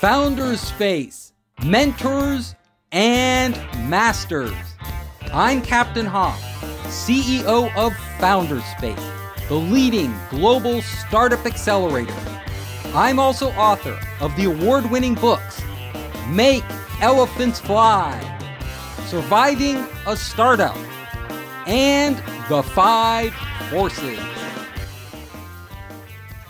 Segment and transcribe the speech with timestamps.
[0.00, 1.32] Founders Space,
[1.64, 2.54] Mentors
[2.92, 3.54] and
[3.88, 4.52] Masters.
[5.32, 6.38] I'm Captain Hoff,
[6.88, 9.00] CEO of Founders Space,
[9.48, 12.14] the leading global startup accelerator.
[12.94, 15.62] I'm also author of the award winning books
[16.28, 16.64] Make
[17.00, 18.20] Elephants Fly,
[19.06, 20.76] Surviving a Startup,
[21.66, 23.32] and The Five
[23.70, 24.20] Forces.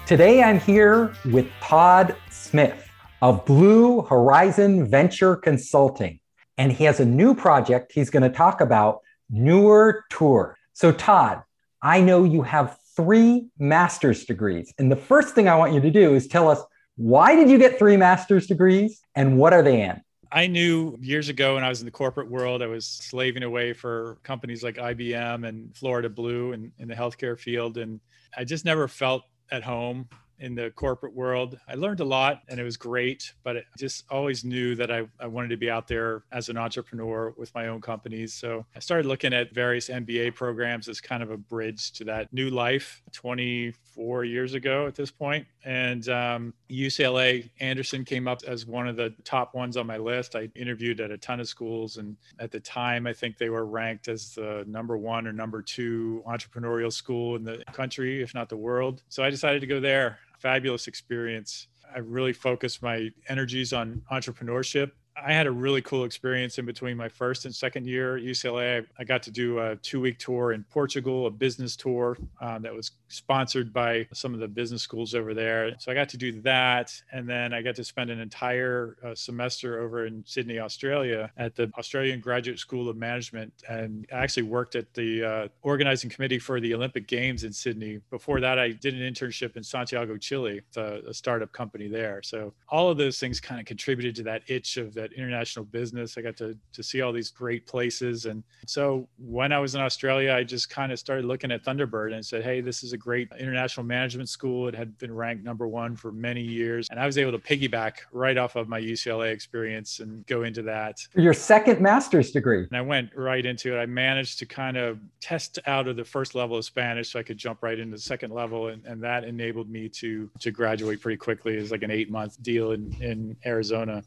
[0.05, 2.86] Today I'm here with Todd Smith
[3.23, 6.21] of Blue Horizon Venture Consulting,
[6.59, 9.01] and he has a new project he's going to talk about
[9.33, 10.55] NeurTour.
[10.75, 11.43] So, Todd,
[11.83, 15.91] I know you have three master's degrees, and the first thing I want you to
[15.91, 16.61] do is tell us
[16.97, 20.01] why did you get three master's degrees and what are they in?
[20.33, 23.73] I knew years ago when I was in the corporate world, I was slaving away
[23.73, 27.77] for companies like IBM and Florida Blue and in the healthcare field.
[27.79, 28.01] And
[28.37, 31.59] I just never felt at home in the corporate world.
[31.69, 35.07] I learned a lot and it was great, but I just always knew that I,
[35.21, 38.35] I wanted to be out there as an entrepreneur with my own companies.
[38.35, 42.33] So I started looking at various MBA programs as kind of a bridge to that
[42.33, 45.47] new life 24 years ago at this point.
[45.65, 50.37] And um, UCLA Anderson came up as one of the top ones on my list.
[50.37, 51.97] I interviewed at a ton of schools.
[51.97, 55.63] And at the time, I think they were ranked as the number one or number
[55.63, 59.03] two entrepreneurial school in the country, if not the world.
[59.09, 61.69] So I decided to go there fabulous experience.
[61.95, 64.91] I really focused my energies on entrepreneurship
[65.25, 68.85] I had a really cool experience in between my first and second year at UCLA.
[68.99, 72.75] I got to do a two week tour in Portugal, a business tour um, that
[72.75, 75.75] was sponsored by some of the business schools over there.
[75.79, 76.93] So I got to do that.
[77.13, 81.55] And then I got to spend an entire uh, semester over in Sydney, Australia at
[81.55, 83.53] the Australian Graduate School of Management.
[83.69, 88.01] And I actually worked at the uh, organizing committee for the Olympic Games in Sydney.
[88.11, 92.21] Before that, I did an internship in Santiago, Chile, a, a startup company there.
[92.23, 95.65] So all of those things kind of contributed to that itch of the at international
[95.65, 96.19] business.
[96.19, 99.81] I got to to see all these great places, and so when I was in
[99.81, 102.99] Australia, I just kind of started looking at Thunderbird and said, "Hey, this is a
[102.99, 104.69] great international management school.
[104.69, 107.95] It had been ranked number one for many years, and I was able to piggyback
[108.13, 112.67] right off of my UCLA experience and go into that." Your second master's degree.
[112.69, 113.79] And I went right into it.
[113.79, 117.23] I managed to kind of test out of the first level of Spanish, so I
[117.23, 121.01] could jump right into the second level, and, and that enabled me to to graduate
[121.01, 121.57] pretty quickly.
[121.57, 124.03] It was like an eight month deal in in Arizona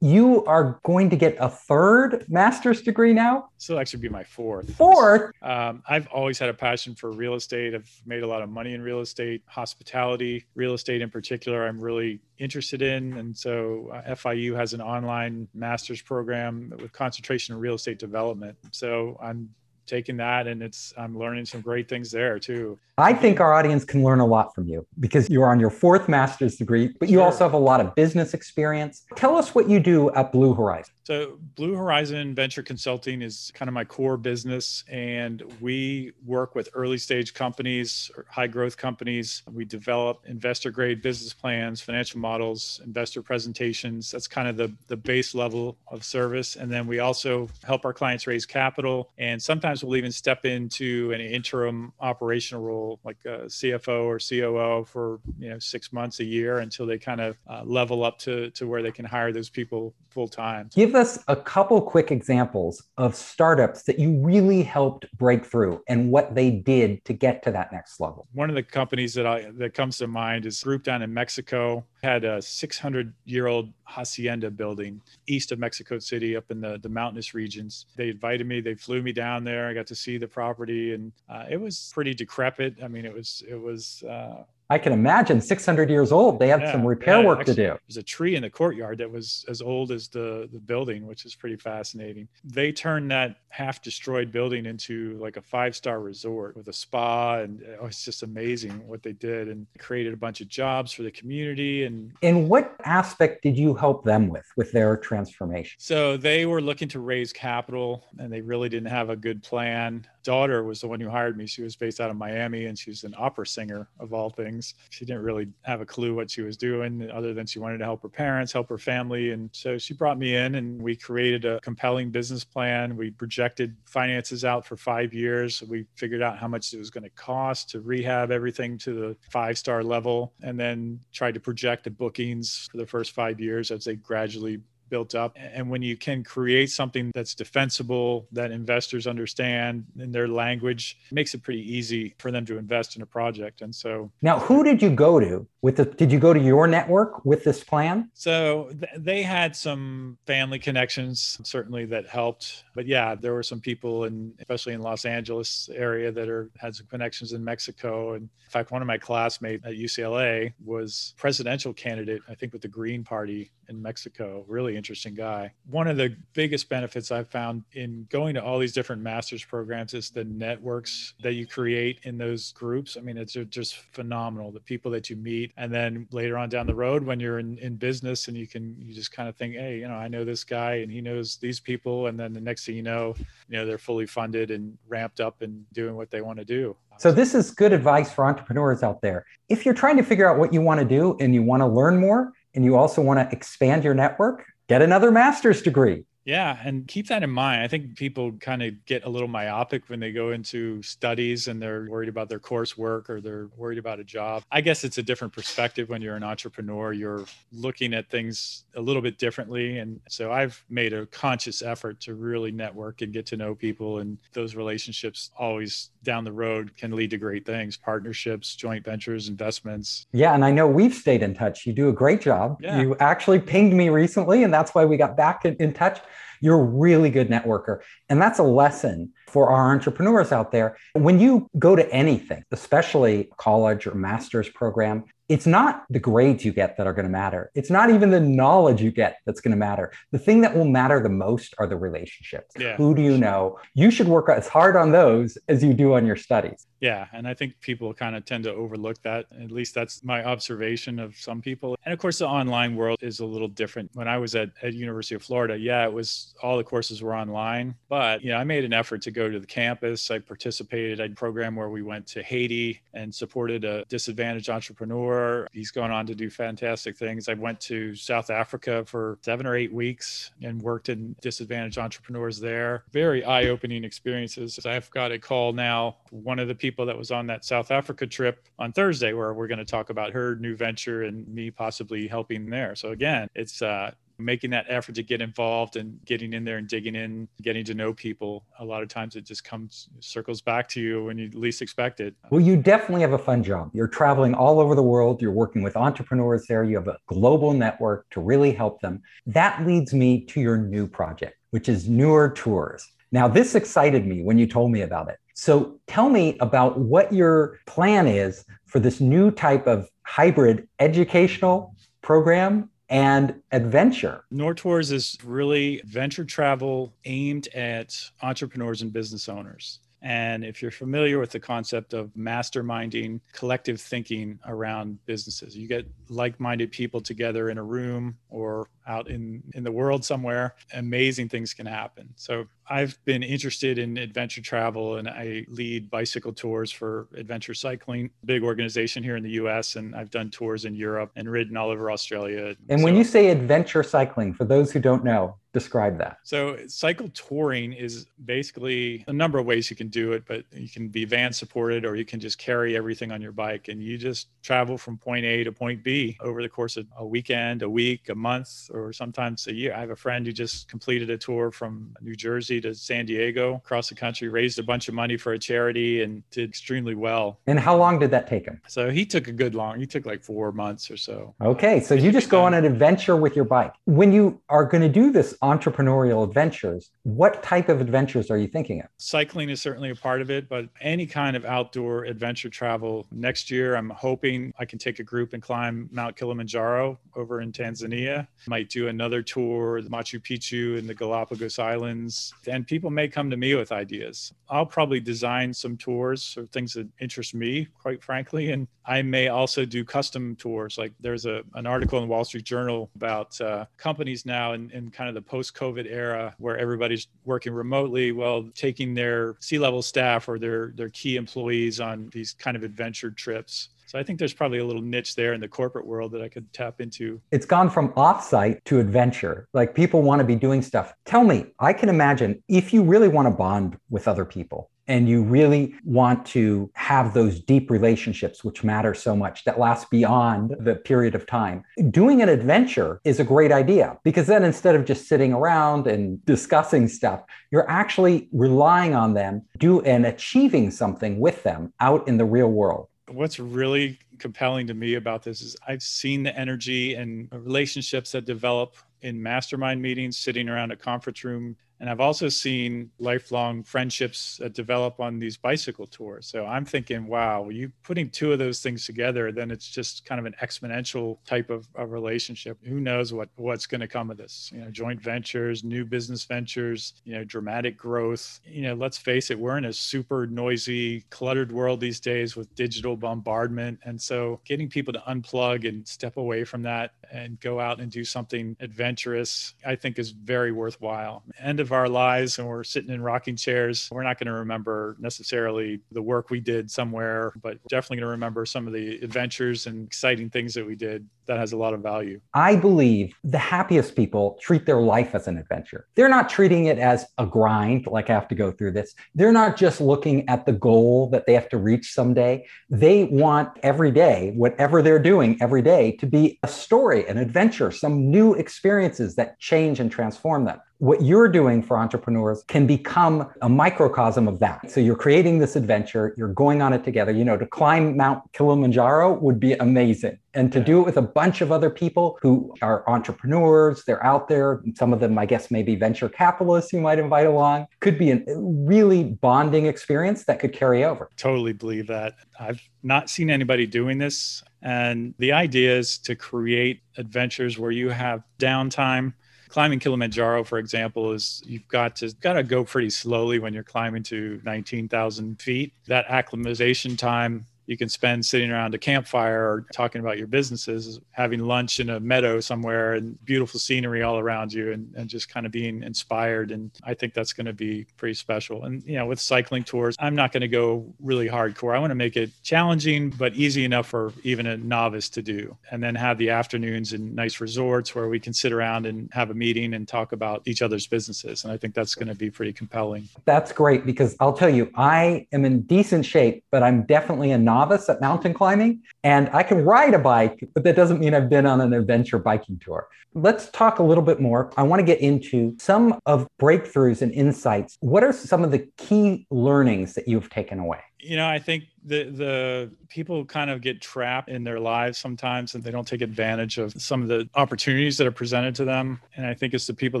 [0.00, 3.48] you are going to get a third master's degree now?
[3.56, 4.72] So it'll actually be my fourth.
[4.76, 5.32] Fourth?
[5.42, 7.74] Um, I've always had a passion for real estate.
[7.74, 11.66] I've made a lot of money in real estate, hospitality, real estate in particular.
[11.66, 13.14] I'm really interested in.
[13.14, 18.56] And so uh, FIU has an online master's program with concentration in real estate development.
[18.70, 19.50] So I'm
[19.88, 22.78] taking that and it's i'm learning some great things there too.
[23.00, 26.08] I think our audience can learn a lot from you because you're on your fourth
[26.08, 27.24] master's degree but you sure.
[27.24, 29.04] also have a lot of business experience.
[29.16, 30.92] Tell us what you do at blue horizon.
[31.04, 36.68] So blue horizon venture consulting is kind of my core business and we work with
[36.74, 39.42] early stage companies or high growth companies.
[39.50, 44.10] We develop investor grade business plans financial models investor presentations.
[44.10, 46.56] That's kind of the, the base level of service.
[46.56, 51.12] And then we also help our clients raise capital and sometimes we'll even step into
[51.12, 56.24] an interim operational role like a CFO or COO for you know six months a
[56.24, 59.50] year until they kind of uh, level up to to where they can hire those
[59.50, 60.70] people full time.
[60.74, 66.10] Give us a couple quick examples of startups that you really helped break through and
[66.10, 68.26] what they did to get to that next level.
[68.32, 71.12] One of the companies that I that comes to mind is a group down in
[71.12, 76.78] Mexico had a 600 year old hacienda building east of Mexico City up in the,
[76.82, 77.86] the mountainous regions.
[77.96, 79.67] They invited me, they flew me down there.
[79.68, 82.76] I got to see the property and uh, it was pretty decrepit.
[82.82, 86.38] I mean, it was, it was, uh, I can imagine 600 years old.
[86.38, 87.78] They have yeah, some repair yeah, work actually, to do.
[87.88, 91.24] There's a tree in the courtyard that was as old as the, the building, which
[91.24, 92.28] is pretty fascinating.
[92.44, 97.38] They turned that half destroyed building into like a five star resort with a spa.
[97.38, 101.02] And oh, it's just amazing what they did and created a bunch of jobs for
[101.02, 101.84] the community.
[101.84, 105.76] And in what aspect did you help them with, with their transformation?
[105.78, 110.06] So they were looking to raise capital and they really didn't have a good plan.
[110.34, 111.46] Daughter was the one who hired me.
[111.46, 114.74] She was based out of Miami and she's an opera singer of all things things.
[114.90, 117.84] She didn't really have a clue what she was doing other than she wanted to
[117.84, 119.30] help her parents, help her family.
[119.30, 122.96] And so she brought me in and we created a compelling business plan.
[122.96, 125.62] We projected finances out for five years.
[125.62, 129.16] We figured out how much it was going to cost to rehab everything to the
[129.30, 133.70] five star level and then tried to project the bookings for the first five years
[133.70, 135.36] as they gradually built up.
[135.36, 141.14] And when you can create something that's defensible, that investors understand in their language, it
[141.14, 143.62] makes it pretty easy for them to invest in a project.
[143.62, 145.84] And so now, who did you go to with the?
[145.84, 148.10] Did you go to your network with this plan?
[148.14, 152.64] So th- they had some family connections, certainly that helped.
[152.74, 156.74] But yeah, there were some people, in, especially in Los Angeles area, that are had
[156.74, 158.14] some connections in Mexico.
[158.14, 162.62] And in fact, one of my classmates at UCLA was presidential candidate, I think, with
[162.62, 164.44] the Green Party in Mexico.
[164.48, 165.52] Really interesting guy.
[165.68, 169.94] One of the biggest benefits I've found in going to all these different master's programs
[169.94, 172.96] is the networks that you create in those groups.
[172.96, 174.50] I mean, it's just phenomenal.
[174.50, 177.58] The people that you meet, and then later on down the road, when you're in,
[177.58, 180.24] in business and you can, you just kind of think, hey, you know, I know
[180.24, 182.06] this guy and he knows these people.
[182.06, 183.14] And then the next thing you know,
[183.48, 186.76] you know, they're fully funded and ramped up and doing what they want to do.
[186.98, 189.24] So, this is good advice for entrepreneurs out there.
[189.48, 191.66] If you're trying to figure out what you want to do and you want to
[191.66, 196.02] learn more, and you also want to expand your network, get another master's degree.
[196.28, 197.62] Yeah, and keep that in mind.
[197.62, 201.60] I think people kind of get a little myopic when they go into studies and
[201.60, 204.42] they're worried about their coursework or they're worried about a job.
[204.52, 206.92] I guess it's a different perspective when you're an entrepreneur.
[206.92, 209.78] You're looking at things a little bit differently.
[209.78, 214.00] And so I've made a conscious effort to really network and get to know people.
[214.00, 219.28] And those relationships always down the road can lead to great things partnerships, joint ventures,
[219.28, 220.06] investments.
[220.12, 220.34] Yeah.
[220.34, 221.64] And I know we've stayed in touch.
[221.64, 222.58] You do a great job.
[222.60, 222.82] Yeah.
[222.82, 226.00] You actually pinged me recently, and that's why we got back in, in touch.
[226.40, 227.80] You're a really good networker.
[228.08, 230.76] And that's a lesson for our entrepreneurs out there.
[230.94, 236.52] When you go to anything, especially college or master's program, it's not the grades you
[236.52, 237.50] get that are going to matter.
[237.54, 239.92] It's not even the knowledge you get that's going to matter.
[240.10, 242.54] The thing that will matter the most are the relationships.
[242.58, 242.76] Yeah.
[242.76, 243.58] Who do you know?
[243.74, 246.66] You should work as hard on those as you do on your studies.
[246.80, 247.06] Yeah.
[247.12, 249.26] And I think people kind of tend to overlook that.
[249.42, 251.76] At least that's my observation of some people.
[251.84, 253.90] And of course, the online world is a little different.
[253.94, 257.14] When I was at, at University of Florida, yeah, it was all the courses were
[257.14, 257.74] online.
[257.88, 260.10] But, you know, I made an effort to go to the campus.
[260.10, 265.17] I participated in a program where we went to Haiti and supported a disadvantaged entrepreneur.
[265.52, 267.28] He's gone on to do fantastic things.
[267.28, 272.38] I went to South Africa for seven or eight weeks and worked in disadvantaged entrepreneurs
[272.40, 272.84] there.
[272.92, 274.58] Very eye opening experiences.
[274.66, 278.06] I've got a call now, one of the people that was on that South Africa
[278.06, 282.06] trip on Thursday, where we're going to talk about her new venture and me possibly
[282.06, 282.74] helping there.
[282.74, 286.68] So, again, it's uh, making that effort to get involved and getting in there and
[286.68, 288.44] digging in, getting to know people.
[288.58, 292.00] A lot of times it just comes, circles back to you when you least expect
[292.00, 292.14] it.
[292.30, 293.70] Well, you definitely have a fun job.
[293.72, 295.22] You're traveling all over the world.
[295.22, 296.64] You're working with entrepreneurs there.
[296.64, 299.02] You have a global network to really help them.
[299.26, 302.82] That leads me to your new project, which is NeurTours.
[303.12, 305.18] Now, this excited me when you told me about it.
[305.34, 311.76] So tell me about what your plan is for this new type of hybrid educational
[312.02, 314.24] program and adventure.
[314.32, 319.80] NeurTours is really venture travel aimed at entrepreneurs and business owners.
[320.02, 325.86] And if you're familiar with the concept of masterminding, collective thinking around businesses, you get
[326.08, 331.28] like minded people together in a room or out in, in the world somewhere, amazing
[331.28, 332.08] things can happen.
[332.16, 338.10] So I've been interested in adventure travel and I lead bicycle tours for Adventure Cycling,
[338.24, 339.76] big organization here in the US.
[339.76, 342.56] And I've done tours in Europe and ridden all over Australia.
[342.68, 346.18] And so, when you say adventure cycling, for those who don't know, describe that.
[346.22, 350.68] So, cycle touring is basically a number of ways you can do it, but you
[350.68, 353.98] can be van supported or you can just carry everything on your bike and you
[353.98, 357.70] just travel from point A to point B over the course of a weekend, a
[357.70, 359.74] week, a month, or sometimes a year.
[359.74, 363.56] I have a friend who just completed a tour from New Jersey to San Diego
[363.56, 367.40] across the country, raised a bunch of money for a charity, and did extremely well.
[367.46, 368.60] And how long did that take him?
[368.68, 369.80] So he took a good long.
[369.80, 371.34] He took like four months or so.
[371.40, 373.72] Okay, so you just go on an adventure with your bike.
[373.84, 378.48] When you are going to do this entrepreneurial adventures, what type of adventures are you
[378.48, 378.88] thinking of?
[378.98, 383.06] Cycling is certainly a part of it, but any kind of outdoor adventure travel.
[383.10, 387.52] Next year, I'm hoping I can take a group and climb Mount Kilimanjaro over in
[387.52, 388.26] Tanzania.
[388.46, 393.36] Might do another tour, Machu Picchu and the Galapagos Islands and people may come to
[393.36, 394.32] me with ideas.
[394.48, 399.28] I'll probably design some tours or things that interest me, quite frankly, and I may
[399.28, 400.78] also do custom tours.
[400.78, 404.70] Like there's a an article in the Wall Street Journal about uh, companies now and,
[404.72, 410.28] in kind of the post-COVID era where everybody's working remotely, well, taking their C-level staff
[410.28, 414.34] or their their key employees on these kind of adventure trips so I think there's
[414.34, 417.22] probably a little niche there in the corporate world that I could tap into.
[417.30, 419.48] It's gone from offsite to adventure.
[419.54, 420.92] Like people want to be doing stuff.
[421.06, 425.08] Tell me, I can imagine if you really want to bond with other people and
[425.08, 430.56] you really want to have those deep relationships, which matter so much, that last beyond
[430.58, 434.84] the period of time, doing an adventure is a great idea because then instead of
[434.84, 441.20] just sitting around and discussing stuff, you're actually relying on them do and achieving something
[441.20, 442.88] with them out in the real world.
[443.10, 448.24] What's really compelling to me about this is I've seen the energy and relationships that
[448.24, 454.40] develop in mastermind meetings, sitting around a conference room, and I've also seen lifelong friendships
[454.44, 456.26] uh, develop on these bicycle tours.
[456.26, 460.18] So I'm thinking, wow, you putting two of those things together, then it's just kind
[460.18, 462.58] of an exponential type of, of relationship.
[462.64, 464.50] Who knows what what's going to come of this?
[464.52, 468.40] You know, joint ventures, new business ventures, you know, dramatic growth.
[468.44, 472.52] You know, let's face it, we're in a super noisy, cluttered world these days with
[472.54, 477.60] digital bombardment, and so getting people to unplug and step away from that and go
[477.60, 481.22] out and do something adventurous, I think is very worthwhile.
[481.40, 484.96] End of our lives and we're sitting in rocking chairs, we're not going to remember
[484.98, 489.66] necessarily the work we did somewhere, but definitely going to remember some of the adventures
[489.66, 492.20] and exciting things that we did that has a lot of value.
[492.34, 495.86] I believe the happiest people treat their life as an adventure.
[495.94, 498.94] They're not treating it as a grind, like I have to go through this.
[499.14, 502.46] They're not just looking at the goal that they have to reach someday.
[502.70, 507.70] They want every day, whatever they're doing every day, to be a story, an adventure,
[507.70, 513.28] some new experiences that change and transform them what you're doing for entrepreneurs can become
[513.42, 514.70] a microcosm of that.
[514.70, 517.10] So you're creating this adventure, you're going on it together.
[517.10, 520.18] You know, to climb Mount Kilimanjaro would be amazing.
[520.34, 524.28] And to do it with a bunch of other people who are entrepreneurs, they're out
[524.28, 524.62] there.
[524.76, 528.22] Some of them, I guess, maybe venture capitalists you might invite along, could be a
[528.36, 531.10] really bonding experience that could carry over.
[531.16, 532.14] Totally believe that.
[532.38, 534.44] I've not seen anybody doing this.
[534.62, 539.14] And the idea is to create adventures where you have downtime
[539.48, 543.62] climbing Kilimanjaro, for example, is you've got to got to go pretty slowly when you're
[543.64, 545.72] climbing to 19,000 feet.
[545.86, 551.00] That acclimatization time you can spend sitting around a campfire or talking about your businesses,
[551.10, 555.28] having lunch in a meadow somewhere and beautiful scenery all around you and, and just
[555.28, 556.50] kind of being inspired.
[556.50, 558.64] And I think that's going to be pretty special.
[558.64, 561.76] And, you know, with cycling tours, I'm not going to go really hardcore.
[561.76, 565.54] I want to make it challenging, but easy enough for even a novice to do.
[565.70, 569.28] And then have the afternoons in nice resorts where we can sit around and have
[569.28, 571.44] a meeting and talk about each other's businesses.
[571.44, 573.10] And I think that's going to be pretty compelling.
[573.26, 577.38] That's great because I'll tell you, I am in decent shape, but I'm definitely a
[577.38, 581.12] novice novice at mountain climbing and I can ride a bike, but that doesn't mean
[581.14, 582.88] I've been on an adventure biking tour.
[583.14, 584.52] Let's talk a little bit more.
[584.56, 587.76] I want to get into some of breakthroughs and insights.
[587.80, 590.80] What are some of the key learnings that you've taken away?
[591.00, 595.54] You know, I think the the people kind of get trapped in their lives sometimes
[595.54, 599.00] and they don't take advantage of some of the opportunities that are presented to them.
[599.16, 600.00] And i think it's the people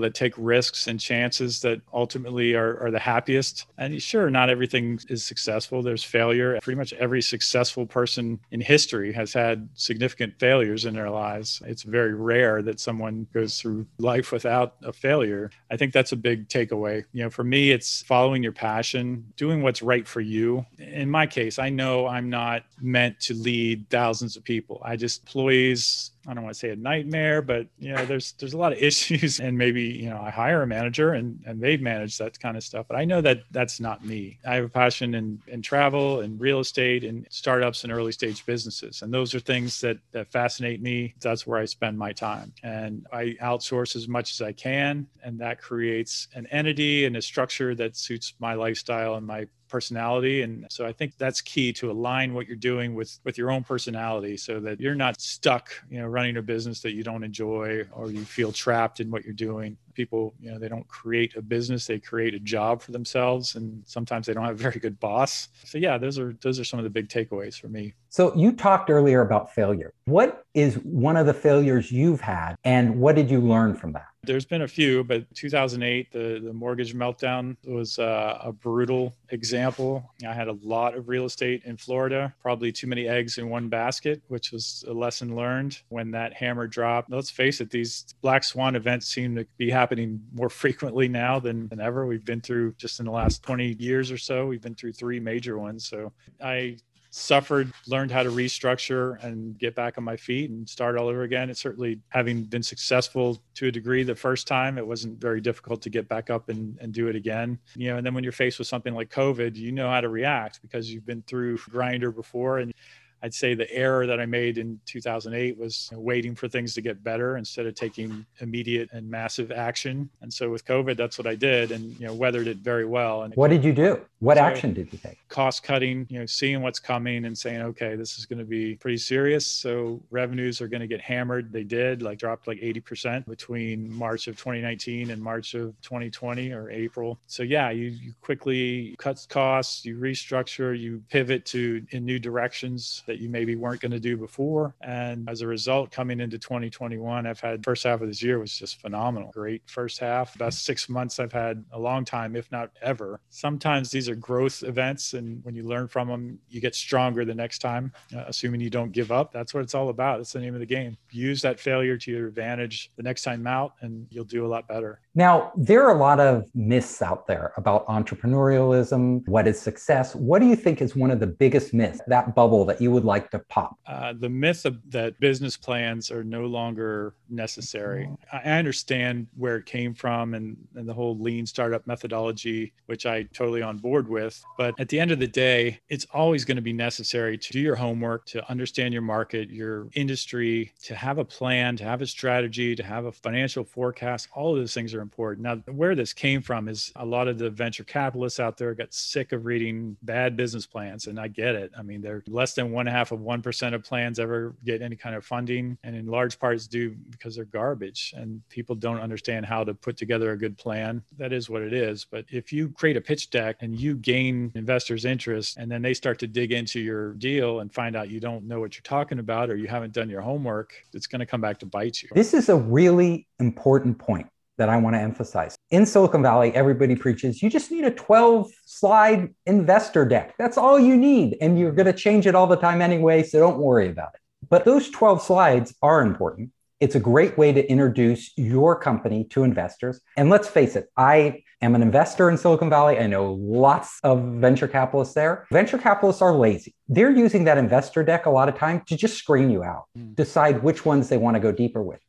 [0.00, 3.66] that take risks and chances that ultimately are, are the happiest.
[3.76, 5.82] And sure not everything is successful.
[5.82, 6.58] There's failure.
[6.62, 11.62] Pretty much every successful person in history has had significant failures in their lives.
[11.66, 15.50] It's very rare that someone goes through life without a failure.
[15.70, 17.04] I think that's a big takeaway.
[17.12, 21.26] You know for me it's following your passion doing what's right for you in my
[21.26, 24.80] case i know I'm not meant to lead thousands of people.
[24.84, 28.52] I just employees I don't want to say a nightmare, but you know, there's there's
[28.52, 31.76] a lot of issues, and maybe you know, I hire a manager and and they
[31.78, 32.86] manage that kind of stuff.
[32.86, 34.38] But I know that that's not me.
[34.46, 38.44] I have a passion in in travel and real estate and startups and early stage
[38.44, 41.14] businesses, and those are things that that fascinate me.
[41.20, 45.38] That's where I spend my time, and I outsource as much as I can, and
[45.40, 50.66] that creates an entity and a structure that suits my lifestyle and my personality and
[50.70, 54.36] so i think that's key to align what you're doing with with your own personality
[54.36, 58.10] so that you're not stuck you know running a business that you don't enjoy or
[58.10, 61.84] you feel trapped in what you're doing people you know they don't create a business
[61.84, 65.48] they create a job for themselves and sometimes they don't have a very good boss
[65.64, 68.52] so yeah those are those are some of the big takeaways for me so you
[68.52, 73.28] talked earlier about failure what is one of the failures you've had and what did
[73.28, 77.98] you learn from that there's been a few, but 2008, the, the mortgage meltdown was
[77.98, 80.10] uh, a brutal example.
[80.26, 83.68] I had a lot of real estate in Florida, probably too many eggs in one
[83.68, 87.10] basket, which was a lesson learned when that hammer dropped.
[87.10, 91.66] Let's face it, these black swan events seem to be happening more frequently now than,
[91.68, 92.06] than ever.
[92.06, 95.18] We've been through just in the last 20 years or so, we've been through three
[95.18, 95.86] major ones.
[95.88, 96.76] So I
[97.10, 101.22] suffered, learned how to restructure and get back on my feet and start all over
[101.22, 101.48] again.
[101.48, 105.80] It's certainly having been successful to a degree the first time, it wasn't very difficult
[105.82, 107.58] to get back up and, and do it again.
[107.76, 110.10] You know, and then when you're faced with something like COVID, you know how to
[110.10, 112.74] react because you've been through grinder before and
[113.22, 117.02] I'd say the error that I made in 2008 was waiting for things to get
[117.02, 120.08] better instead of taking immediate and massive action.
[120.22, 123.22] And so with COVID, that's what I did, and you know weathered it very well.
[123.22, 124.00] And what did you do?
[124.20, 125.16] What so action did you take?
[125.28, 128.74] Cost cutting, you know, seeing what's coming and saying, okay, this is going to be
[128.74, 129.46] pretty serious.
[129.46, 131.52] So revenues are going to get hammered.
[131.52, 136.70] They did, like dropped like 80% between March of 2019 and March of 2020 or
[136.70, 137.20] April.
[137.26, 143.04] So yeah, you, you quickly cut costs, you restructure, you pivot to in new directions
[143.08, 144.74] that you maybe weren't going to do before.
[144.80, 148.56] And as a result, coming into 2021, I've had first half of this year was
[148.56, 149.30] just phenomenal.
[149.32, 153.20] Great first half, best six months I've had a long time, if not ever.
[153.30, 157.34] Sometimes these are growth events, and when you learn from them, you get stronger the
[157.34, 159.32] next time, uh, assuming you don't give up.
[159.32, 160.20] That's what it's all about.
[160.20, 160.96] It's the name of the game.
[161.10, 164.68] Use that failure to your advantage the next time out, and you'll do a lot
[164.68, 165.00] better.
[165.14, 169.26] Now, there are a lot of myths out there about entrepreneurialism.
[169.26, 170.14] What is success?
[170.14, 173.06] What do you think is one of the biggest myths, that bubble that you would
[173.06, 173.78] like to pop?
[173.86, 178.10] Uh, the myth of, that business plans are no longer necessary.
[178.32, 183.22] I understand where it came from and, and the whole lean startup methodology, which I
[183.32, 184.42] totally on board with.
[184.56, 187.60] But at the end of the day, it's always going to be necessary to do
[187.60, 192.06] your homework, to understand your market, your industry, to have a plan, to have a
[192.06, 194.28] strategy, to have a financial forecast.
[194.34, 195.44] All of those things are important.
[195.44, 198.92] Now, where this came from is a lot of the venture capitalists out there got
[198.92, 201.06] sick of reading bad business plans.
[201.06, 201.70] And I get it.
[201.78, 205.14] I mean, they're less than one half of 1% of plans ever get any kind
[205.14, 205.78] of funding.
[205.84, 209.96] And in large parts do because they're garbage and people don't understand how to put
[209.96, 211.02] together a good plan.
[211.16, 212.04] That is what it is.
[212.04, 215.94] But if you create a pitch deck and you gain investors' interest and then they
[215.94, 219.18] start to dig into your deal and find out you don't know what you're talking
[219.18, 222.08] about or you haven't done your homework, it's going to come back to bite you.
[222.12, 224.26] This is a really important point
[224.58, 225.56] that I want to emphasize.
[225.70, 230.34] In Silicon Valley, everybody preaches you just need a 12 slide investor deck.
[230.38, 231.36] That's all you need.
[231.40, 233.22] And you're going to change it all the time anyway.
[233.22, 234.20] So don't worry about it.
[234.48, 236.50] But those 12 slides are important.
[236.80, 240.00] It's a great way to introduce your company to investors.
[240.16, 243.00] And let's face it, I am an investor in Silicon Valley.
[243.00, 245.46] I know lots of venture capitalists there.
[245.50, 246.76] Venture capitalists are lazy.
[246.88, 250.14] They're using that investor deck a lot of time to just screen you out, mm.
[250.14, 252.00] decide which ones they want to go deeper with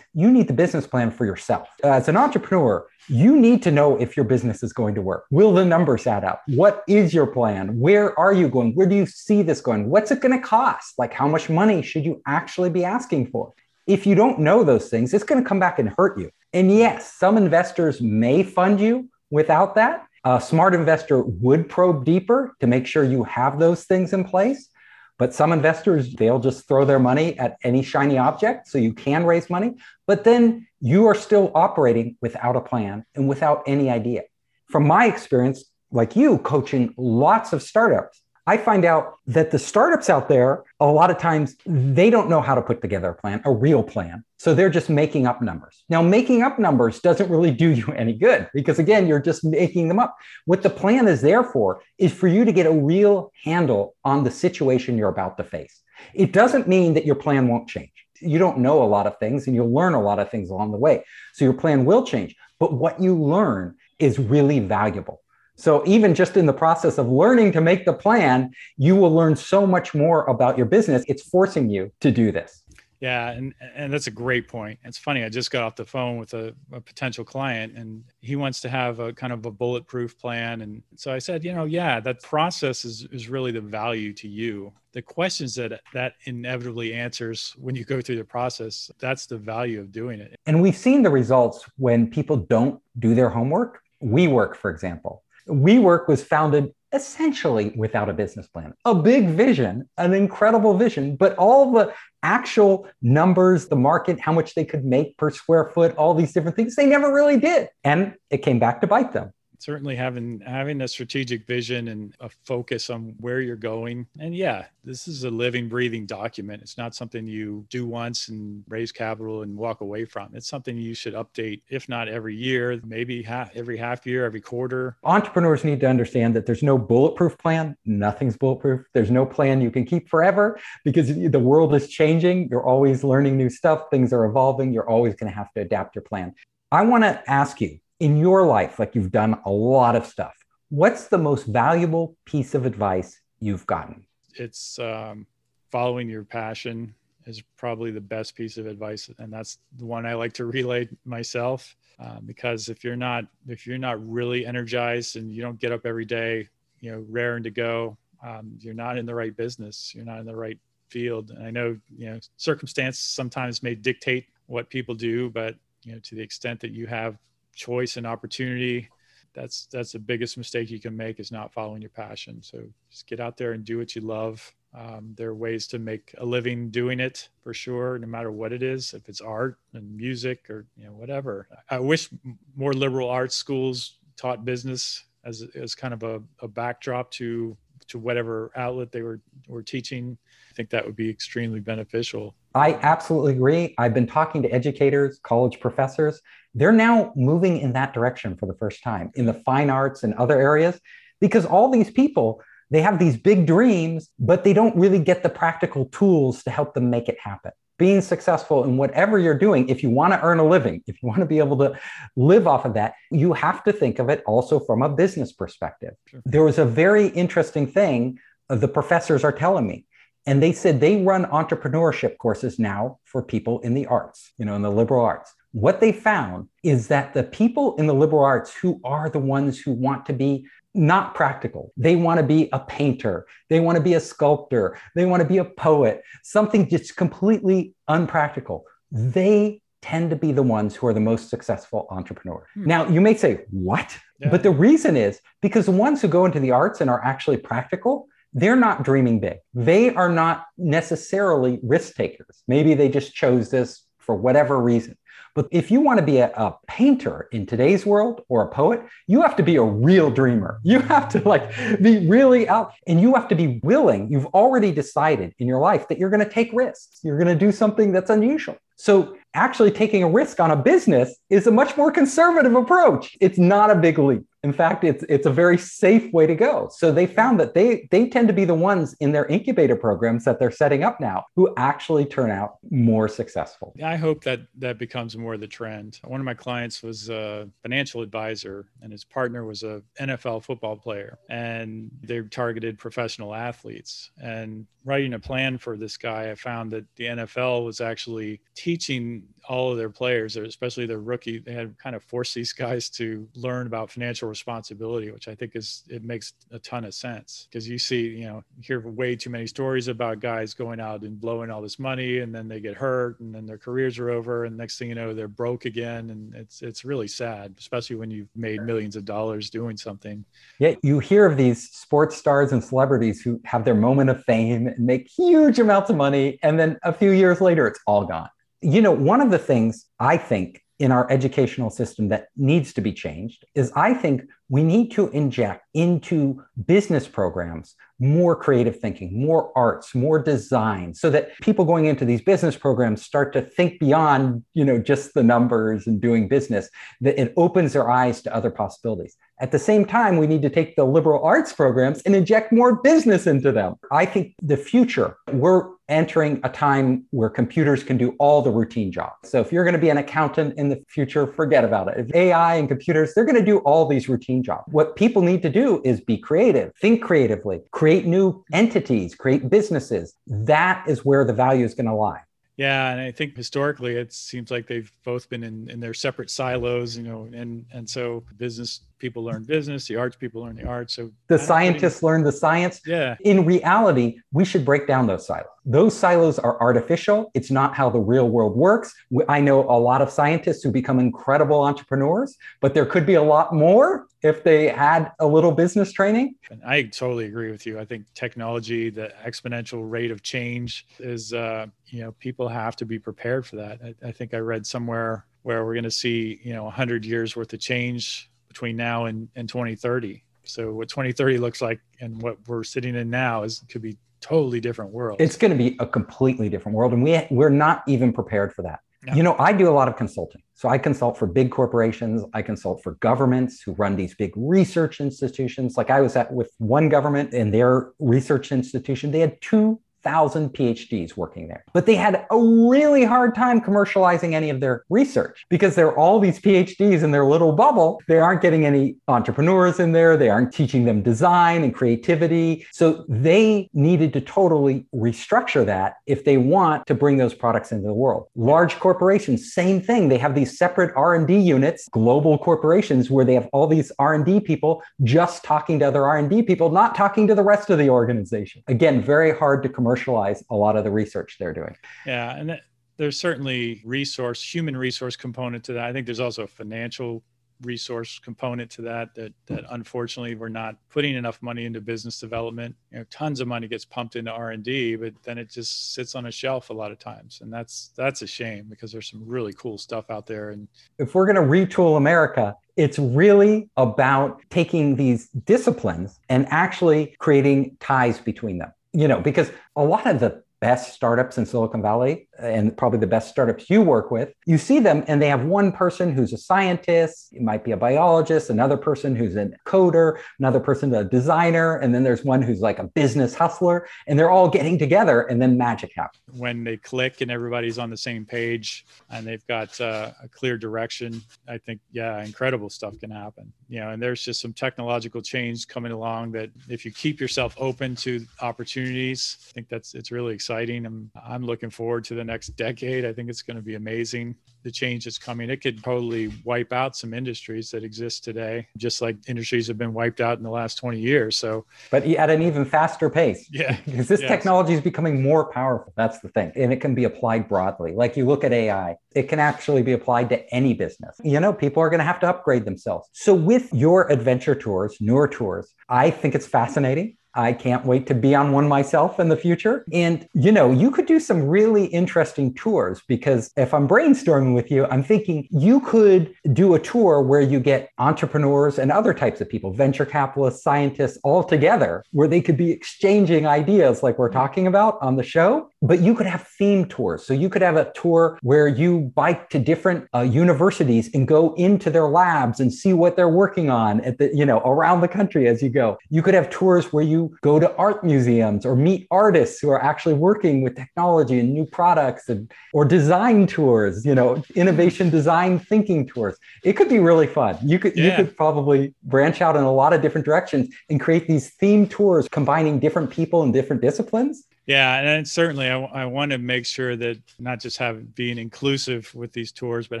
[0.14, 1.68] you need the business plan for yourself.
[1.82, 5.26] As an entrepreneur, you need to know if your business is going to work.
[5.30, 6.42] Will the numbers add up?
[6.46, 7.78] What is your plan?
[7.78, 8.74] Where are you going?
[8.74, 9.90] Where do you see this going?
[9.90, 10.94] What's it going to cost?
[10.98, 13.52] Like, how much money should you actually be asking for?
[13.86, 16.30] If you don't know those things, it's going to come back and hurt you.
[16.52, 20.06] And yes, some investors may fund you without that.
[20.24, 24.70] A smart investor would probe deeper to make sure you have those things in place.
[25.18, 28.66] But some investors, they'll just throw their money at any shiny object.
[28.68, 29.74] So you can raise money,
[30.06, 34.22] but then you are still operating without a plan and without any idea.
[34.66, 40.10] From my experience, like you, coaching lots of startups, I find out that the startups
[40.10, 43.40] out there, a lot of times, they don't know how to put together a plan,
[43.46, 44.22] a real plan.
[44.36, 45.82] So they're just making up numbers.
[45.88, 49.88] Now, making up numbers doesn't really do you any good because, again, you're just making
[49.88, 50.14] them up.
[50.44, 54.24] What the plan is there for is for you to get a real handle on
[54.24, 55.80] the situation you're about to face.
[56.12, 57.92] It doesn't mean that your plan won't change.
[58.20, 60.72] You don't know a lot of things and you'll learn a lot of things along
[60.72, 61.04] the way.
[61.32, 62.36] So your plan will change.
[62.60, 65.22] But what you learn is really valuable.
[65.56, 69.36] So even just in the process of learning to make the plan, you will learn
[69.36, 71.04] so much more about your business.
[71.06, 72.64] It's forcing you to do this.
[73.04, 74.78] Yeah, and and that's a great point.
[74.82, 75.24] It's funny.
[75.24, 78.70] I just got off the phone with a, a, potential client, and he wants to
[78.70, 80.62] have a kind of a bulletproof plan.
[80.62, 84.26] And so I said, you know, yeah, that process is is really the value to
[84.26, 84.72] you.
[84.92, 89.80] The questions that that inevitably answers when you go through the process, that's the value
[89.80, 90.36] of doing it.
[90.46, 93.82] And we've seen the results when people don't do their homework.
[94.02, 100.14] WeWork, for example, WeWork was founded essentially without a business plan, a big vision, an
[100.14, 105.30] incredible vision, but all the actual numbers, the market, how much they could make per
[105.30, 107.68] square foot, all these different things, they never really did.
[107.82, 112.28] And it came back to bite them certainly having having a strategic vision and a
[112.44, 114.06] focus on where you're going.
[114.18, 116.62] And yeah this is a living breathing document.
[116.62, 120.30] It's not something you do once and raise capital and walk away from.
[120.34, 124.40] It's something you should update if not every year maybe half, every half year every
[124.40, 124.96] quarter.
[125.04, 127.76] Entrepreneurs need to understand that there's no bulletproof plan.
[127.84, 128.86] Nothing's bulletproof.
[128.92, 132.48] There's no plan you can keep forever because the world is changing.
[132.50, 133.84] You're always learning new stuff.
[133.90, 134.72] Things are evolving.
[134.72, 136.34] You're always going to have to adapt your plan.
[136.70, 140.34] I want to ask you in your life, like you've done a lot of stuff,
[140.68, 144.04] what's the most valuable piece of advice you've gotten?
[144.34, 145.26] It's um,
[145.72, 150.12] following your passion is probably the best piece of advice, and that's the one I
[150.12, 151.74] like to relay myself.
[151.98, 155.86] Uh, because if you're not if you're not really energized and you don't get up
[155.86, 156.46] every day,
[156.80, 159.94] you know, raring to go, um, you're not in the right business.
[159.94, 161.30] You're not in the right field.
[161.30, 166.00] And I know, you know, circumstance sometimes may dictate what people do, but you know,
[166.00, 167.16] to the extent that you have
[167.54, 168.88] choice and opportunity,
[169.34, 172.42] that's that's the biggest mistake you can make is not following your passion.
[172.42, 174.54] So just get out there and do what you love.
[174.76, 178.52] Um, there are ways to make a living doing it for sure, no matter what
[178.52, 178.92] it is.
[178.92, 181.48] If it's art and music or you know whatever.
[181.68, 182.08] I wish
[182.56, 187.56] more liberal arts schools taught business as as kind of a, a backdrop to
[187.88, 190.16] to whatever outlet they were were teaching.
[190.50, 192.34] I think that would be extremely beneficial.
[192.54, 193.74] I absolutely agree.
[193.78, 196.20] I've been talking to educators, college professors.
[196.54, 200.14] They're now moving in that direction for the first time in the fine arts and
[200.14, 200.80] other areas
[201.20, 205.28] because all these people they have these big dreams, but they don't really get the
[205.28, 207.52] practical tools to help them make it happen.
[207.76, 211.08] Being successful in whatever you're doing, if you want to earn a living, if you
[211.08, 211.78] want to be able to
[212.16, 215.94] live off of that, you have to think of it also from a business perspective.
[216.06, 216.22] Sure.
[216.24, 219.86] There was a very interesting thing uh, the professors are telling me.
[220.26, 224.56] And they said they run entrepreneurship courses now for people in the arts, you know,
[224.56, 225.34] in the liberal arts.
[225.52, 229.60] What they found is that the people in the liberal arts who are the ones
[229.60, 231.72] who want to be not practical.
[231.76, 233.26] They want to be a painter.
[233.48, 234.78] They want to be a sculptor.
[234.94, 238.64] They want to be a poet, something just completely unpractical.
[238.90, 242.48] They tend to be the ones who are the most successful entrepreneurs.
[242.54, 242.64] Hmm.
[242.64, 243.96] Now, you may say, what?
[244.18, 244.30] Yeah.
[244.30, 247.36] But the reason is because the ones who go into the arts and are actually
[247.36, 249.38] practical, they're not dreaming big.
[249.52, 252.42] They are not necessarily risk takers.
[252.48, 254.96] Maybe they just chose this for whatever reason.
[255.34, 258.82] But if you want to be a, a, painter in today's world or a poet,
[259.06, 260.60] you have to be a real dreamer.
[260.62, 261.50] You have to like
[261.82, 264.10] be really out and you have to be willing.
[264.10, 267.00] You've already decided in your life that you're going to take risks.
[267.02, 268.56] You're going to do something that's unusual.
[268.76, 273.16] So actually taking a risk on a business is a much more conservative approach.
[273.20, 274.24] It's not a big leap.
[274.44, 276.68] In fact, it's it's a very safe way to go.
[276.70, 280.26] So they found that they they tend to be the ones in their incubator programs
[280.26, 283.74] that they're setting up now who actually turn out more successful.
[283.82, 285.98] I hope that that becomes more the trend.
[286.04, 290.76] One of my clients was a financial advisor and his partner was a NFL football
[290.76, 294.10] player and they targeted professional athletes.
[294.20, 299.23] And writing a plan for this guy, I found that the NFL was actually teaching
[299.48, 303.28] all of their players, especially their rookie, they had kind of forced these guys to
[303.34, 307.46] learn about financial responsibility, which I think is it makes a ton of sense.
[307.50, 311.02] Because you see, you know, you hear way too many stories about guys going out
[311.02, 314.10] and blowing all this money and then they get hurt and then their careers are
[314.10, 317.96] over and next thing you know they're broke again and it's it's really sad, especially
[317.96, 320.24] when you've made millions of dollars doing something.
[320.58, 324.66] Yeah, you hear of these sports stars and celebrities who have their moment of fame
[324.66, 328.28] and make huge amounts of money and then a few years later it's all gone
[328.64, 332.80] you know, one of the things I think in our educational system that needs to
[332.80, 339.24] be changed is I think we need to inject into business programs more creative thinking,
[339.24, 343.78] more arts, more design, so that people going into these business programs start to think
[343.78, 346.68] beyond, you know, just the numbers and doing business,
[347.02, 349.16] that it opens their eyes to other possibilities.
[349.40, 352.82] At the same time, we need to take the liberal arts programs and inject more
[352.82, 353.76] business into them.
[353.92, 358.90] I think the future, we're entering a time where computers can do all the routine
[358.90, 359.28] jobs.
[359.28, 361.98] So if you're going to be an accountant in the future, forget about it.
[361.98, 364.64] If AI and computers, they're going to do all these routine jobs.
[364.72, 370.14] What people need to do is be creative, think creatively, create new entities, create businesses.
[370.26, 372.22] That is where the value is going to lie.
[372.56, 376.30] Yeah, and I think historically it seems like they've both been in, in their separate
[376.30, 380.66] silos, you know, and and so business people learn business, the arts people learn the
[380.66, 380.94] arts.
[380.94, 382.80] So the scientists learn the science.
[382.86, 383.16] Yeah.
[383.20, 385.46] In reality, we should break down those silos.
[385.66, 387.30] Those silos are artificial.
[387.34, 388.94] It's not how the real world works.
[389.28, 393.22] I know a lot of scientists who become incredible entrepreneurs, but there could be a
[393.22, 396.34] lot more if they had a little business training.
[396.50, 397.78] And I totally agree with you.
[397.78, 402.86] I think technology, the exponential rate of change is, uh, you know, people have to
[402.86, 403.80] be prepared for that.
[403.82, 407.36] I, I think I read somewhere where we're going to see, you know, 100 years
[407.36, 410.22] worth of change between now and, and 2030.
[410.44, 414.60] So what 2030 looks like and what we're sitting in now is could be totally
[414.60, 415.20] different world.
[415.20, 418.62] It's going to be a completely different world, and we we're not even prepared for
[418.62, 418.80] that.
[419.06, 419.14] No.
[419.14, 420.40] You know, I do a lot of consulting.
[420.54, 422.22] So I consult for big corporations.
[422.32, 425.76] I consult for governments who run these big research institutions.
[425.76, 430.50] Like I was at with one government and their research institution, they had two thousand
[430.50, 431.64] PhDs working there.
[431.72, 435.98] But they had a really hard time commercializing any of their research because there are
[435.98, 438.00] all these PhDs in their little bubble.
[438.06, 440.16] They aren't getting any entrepreneurs in there.
[440.16, 442.66] They aren't teaching them design and creativity.
[442.70, 447.86] So they needed to totally restructure that if they want to bring those products into
[447.86, 448.28] the world.
[448.36, 450.08] Large corporations, same thing.
[450.08, 454.82] They have these separate R&D units, global corporations where they have all these R&D people
[455.02, 458.62] just talking to other R&D people, not talking to the rest of the organization.
[458.68, 461.76] Again, very hard to commercialize a lot of the research they're doing.
[462.06, 462.60] Yeah, and that,
[462.96, 465.84] there's certainly resource, human resource component to that.
[465.84, 467.22] I think there's also a financial
[467.62, 472.74] resource component to that that that unfortunately we're not putting enough money into business development
[472.90, 476.26] you know tons of money gets pumped into r&d but then it just sits on
[476.26, 479.52] a shelf a lot of times and that's that's a shame because there's some really
[479.52, 480.66] cool stuff out there and
[480.98, 487.76] if we're going to retool america it's really about taking these disciplines and actually creating
[487.78, 492.28] ties between them you know because a lot of the best startups in Silicon Valley
[492.38, 495.72] and probably the best startups you work with, you see them and they have one
[495.72, 500.60] person who's a scientist, it might be a biologist, another person who's a coder, another
[500.60, 504.48] person a designer, and then there's one who's like a business hustler, and they're all
[504.48, 506.22] getting together and then magic happens.
[506.38, 510.56] When they click and everybody's on the same page and they've got uh, a clear
[510.56, 513.52] direction, I think yeah, incredible stuff can happen.
[513.68, 517.54] You know, and there's just some technological change coming along that if you keep yourself
[517.58, 520.86] open to opportunities, I think that's it's really exciting.
[520.86, 523.04] I'm I'm looking forward to the next decade.
[523.04, 525.50] I think it's going to be amazing the change that's coming.
[525.50, 529.92] It could totally wipe out some industries that exist today, just like industries have been
[529.92, 531.36] wiped out in the last 20 years.
[531.36, 533.48] So, but at an even faster pace.
[533.54, 533.76] Yeah.
[533.84, 534.30] Because this yes.
[534.30, 535.92] technology is becoming more powerful.
[535.96, 536.50] That's the thing.
[536.56, 537.92] And it can be applied broadly.
[537.92, 541.20] Like you look at AI, it can actually be applied to any business.
[541.22, 543.08] You know, people are going to have to upgrade themselves.
[543.12, 547.16] So, with your adventure tours, NeurTours, I think it's fascinating.
[547.34, 549.84] I can't wait to be on one myself in the future.
[549.92, 554.70] And, you know, you could do some really interesting tours because if I'm brainstorming with
[554.70, 559.40] you, I'm thinking you could do a tour where you get entrepreneurs and other types
[559.40, 564.30] of people, venture capitalists, scientists all together, where they could be exchanging ideas like we're
[564.30, 565.70] talking about on the show.
[565.84, 567.26] But you could have theme tours.
[567.26, 571.52] So you could have a tour where you bike to different uh, universities and go
[571.54, 575.08] into their labs and see what they're working on at the, you know, around the
[575.08, 575.98] country as you go.
[576.08, 579.82] You could have tours where you go to art museums or meet artists who are
[579.82, 585.58] actually working with technology and new products and, or design tours, you know, innovation design
[585.58, 586.38] thinking tours.
[586.62, 587.58] It could be really fun.
[587.62, 588.04] You could, yeah.
[588.04, 591.86] you could probably branch out in a lot of different directions and create these theme
[591.86, 594.46] tours combining different people and different disciplines.
[594.66, 599.14] Yeah, and certainly I, I want to make sure that not just have being inclusive
[599.14, 600.00] with these tours, but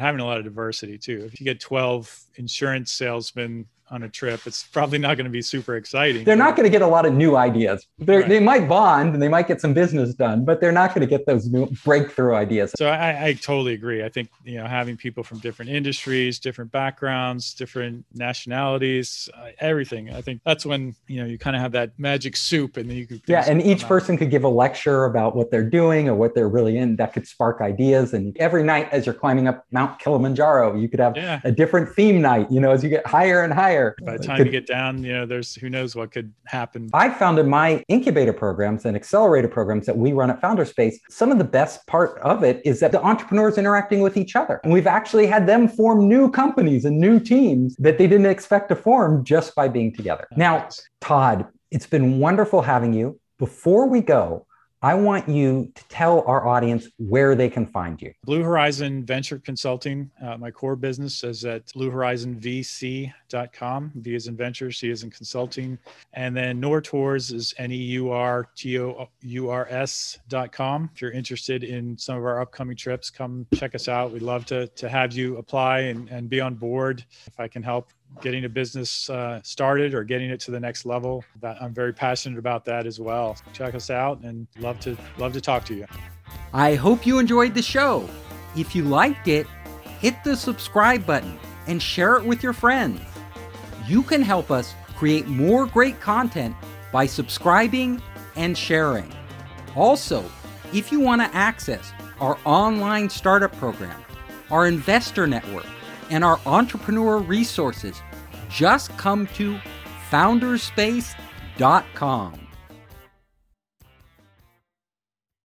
[0.00, 1.22] having a lot of diversity too.
[1.26, 5.42] If you get 12 insurance salesmen on a trip, it's probably not going to be
[5.42, 6.24] super exciting.
[6.24, 7.86] They're not going to get a lot of new ideas.
[7.98, 8.28] Right.
[8.28, 11.06] They might bond and they might get some business done, but they're not going to
[11.06, 12.72] get those new breakthrough ideas.
[12.78, 14.02] So I, I totally agree.
[14.02, 20.10] I think you know having people from different industries, different backgrounds, different nationalities, uh, everything.
[20.10, 22.96] I think that's when you know you kind of have that magic soup, and then
[22.96, 26.14] you could yeah, and each person could give a lecture about what they're doing or
[26.14, 26.96] what they're really in.
[26.96, 28.14] That could spark ideas.
[28.14, 31.40] And every night as you're climbing up Mount Kilimanjaro, you could have yeah.
[31.44, 32.50] a different theme night.
[32.50, 35.02] You know, as you get higher and higher by the time could, you get down,
[35.02, 36.90] you know, there's who knows what could happen.
[36.92, 41.30] I found in my incubator programs and accelerator programs that we run at Founderspace, some
[41.30, 44.60] of the best part of it is that the entrepreneurs interacting with each other.
[44.64, 48.68] And we've actually had them form new companies and new teams that they didn't expect
[48.70, 50.26] to form just by being together.
[50.32, 50.68] Oh, now,
[51.00, 53.20] Todd, it's been wonderful having you.
[53.38, 54.46] Before we go,
[54.84, 58.12] I want you to tell our audience where they can find you.
[58.22, 60.10] Blue Horizon Venture Consulting.
[60.22, 63.92] Uh, my core business is at bluehorizonvc.com.
[63.94, 65.78] V is in venture, C is in consulting.
[66.12, 70.90] And then NeurTours is N E U R T O U R S.com.
[70.94, 74.12] If you're interested in some of our upcoming trips, come check us out.
[74.12, 77.02] We'd love to, to have you apply and, and be on board.
[77.26, 77.88] If I can help
[78.20, 81.24] getting a business uh, started or getting it to the next level.
[81.40, 83.36] That I'm very passionate about that as well.
[83.52, 85.86] Check us out and love to love to talk to you.
[86.52, 88.08] I hope you enjoyed the show.
[88.56, 89.46] If you liked it,
[90.00, 93.00] hit the subscribe button and share it with your friends.
[93.86, 96.54] You can help us create more great content
[96.92, 98.00] by subscribing
[98.36, 99.12] and sharing.
[99.74, 100.24] Also,
[100.72, 104.04] if you want to access our online startup program,
[104.50, 105.66] our investor network,
[106.10, 108.00] and our entrepreneur resources,
[108.48, 109.58] just come to
[110.10, 112.43] founderspace.com.